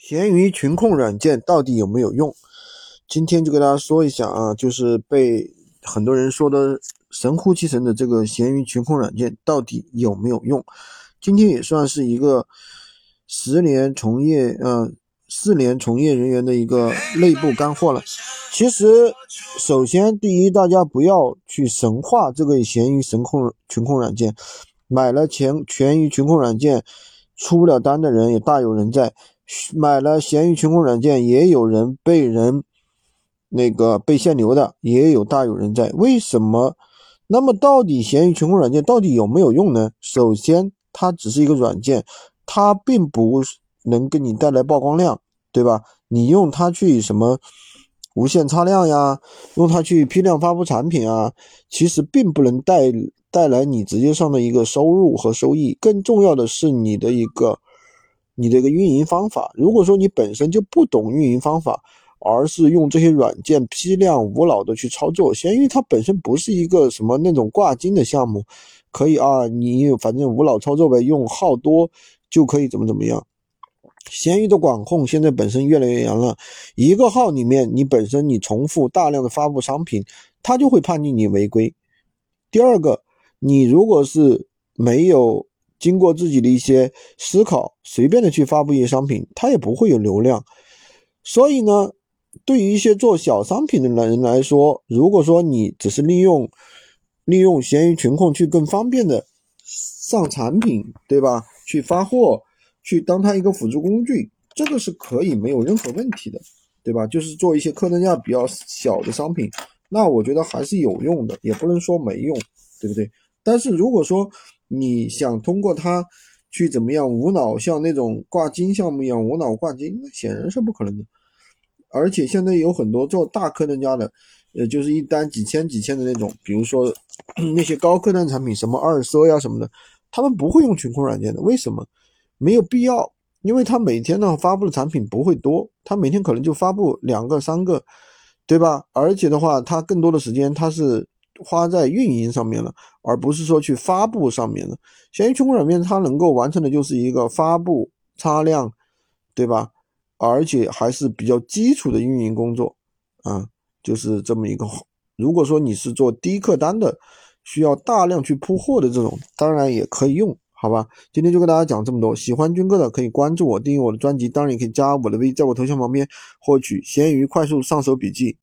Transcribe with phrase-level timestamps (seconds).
[0.00, 2.34] 闲鱼群控软件到底有没有用？
[3.06, 6.80] 今天就跟大家说一下啊，就是被很多人说的
[7.10, 10.64] 神乎其神的这个闲鱼群控软件到底有没有用？
[11.20, 12.46] 今天也算是一个
[13.26, 14.90] 十年从业，呃，
[15.28, 18.02] 四年从业人员的一个内部干货了。
[18.52, 19.12] 其实，
[19.58, 24.34] 首先第一，大家不要去神化这个闲鱼神控群控软件，
[24.88, 26.82] 买了钱全鱼群控软件
[27.36, 29.12] 出不了单的人也大有人在。
[29.74, 32.62] 买了闲鱼群控软件，也有人被人
[33.48, 35.90] 那个被限流的，也有大有人在。
[35.94, 36.76] 为什么？
[37.26, 39.90] 那么到底闲鱼群控软件到底有没有用呢？
[40.00, 42.04] 首先，它只是一个软件，
[42.46, 43.42] 它并不
[43.84, 45.20] 能给你带来曝光量，
[45.52, 45.82] 对吧？
[46.08, 47.38] 你用它去什么
[48.14, 49.18] 无限擦量呀，
[49.54, 51.32] 用它去批量发布产品啊，
[51.68, 52.92] 其实并不能带
[53.30, 55.76] 带来你直接上的一个收入和收益。
[55.80, 57.58] 更重要的是你的一个。
[58.40, 61.78] 你这个运营方法，如果说你本身就不懂运营方法，
[62.20, 68.42] 而是用这些软件批量无脑的去操作，闲鱼它本身不是一个什么那种挂金的项目，
[68.92, 71.90] 可以啊，你反正无脑操作呗，用号多
[72.30, 73.22] 就可以怎么怎么样。
[74.08, 76.34] 闲鱼的管控现在本身越来越严了，
[76.76, 80.02] 一个号里面你本身你重复大量的发布商品，
[80.42, 81.74] 它就会判定你违规。
[82.50, 83.02] 第二个，
[83.38, 85.46] 你如果是没有。
[85.80, 90.44] 经过自己的一些思考，随便的去发布一些商品，它也不会有流量。
[91.24, 91.90] 所以呢，
[92.44, 96.48] 对于一些做小商品的人来说，如果说你只是利用
[97.24, 99.24] 利用闲鱼群控去更方便的
[99.64, 101.42] 上产品，对吧？
[101.66, 102.40] 去发货，
[102.82, 106.40] 去当它一个辅助工具，这个是可以没有任何问题的，
[106.82, 107.06] 对吧？
[107.06, 109.48] 就是做一些客单价比较小的商品，
[109.88, 112.36] 那我觉得还是有用的，也不能说没用，
[112.80, 113.10] 对不对？
[113.42, 114.28] 但是如果说，
[114.72, 116.06] 你想通过它
[116.48, 121.04] 去怎么样无脑像那种挂金项目一样无脑挂金，那显然是不可能的。
[121.88, 124.12] 而且现在有很多做大客单价的，
[124.54, 126.94] 呃，就是一单几千几千的那种，比如说
[127.56, 129.68] 那些高客单产品，什么二奢呀什么的，
[130.12, 131.42] 他们不会用群控软件的。
[131.42, 131.84] 为什么？
[132.38, 133.12] 没有必要，
[133.42, 137.82] 因为他每天呢发布的产品不会多，他每天可能就发布两个三个，
[138.46, 138.84] 对吧？
[138.92, 141.08] 而且的话，他更多的时间他是。
[141.44, 144.76] 花在运营上面了，而不是说去发布上面了。
[145.12, 148.70] 闲鱼群控软件它能够完成的就是一个发布、擦量，
[149.34, 149.70] 对吧？
[150.18, 152.76] 而且还是比较基础的运营工作
[153.22, 153.46] 啊，
[153.82, 154.66] 就是这么一个。
[155.16, 156.98] 如果说你是做低客单的，
[157.42, 160.86] 需要大量去铺货的这种，当然也可以用，好吧？
[161.10, 162.14] 今天就跟大家讲这么多。
[162.14, 166.06] 喜欢军哥的可以关注我，订阅我的专辑，当然也可以加我的微，在我头像旁边
[166.38, 168.36] 获取闲鱼快速上手笔记。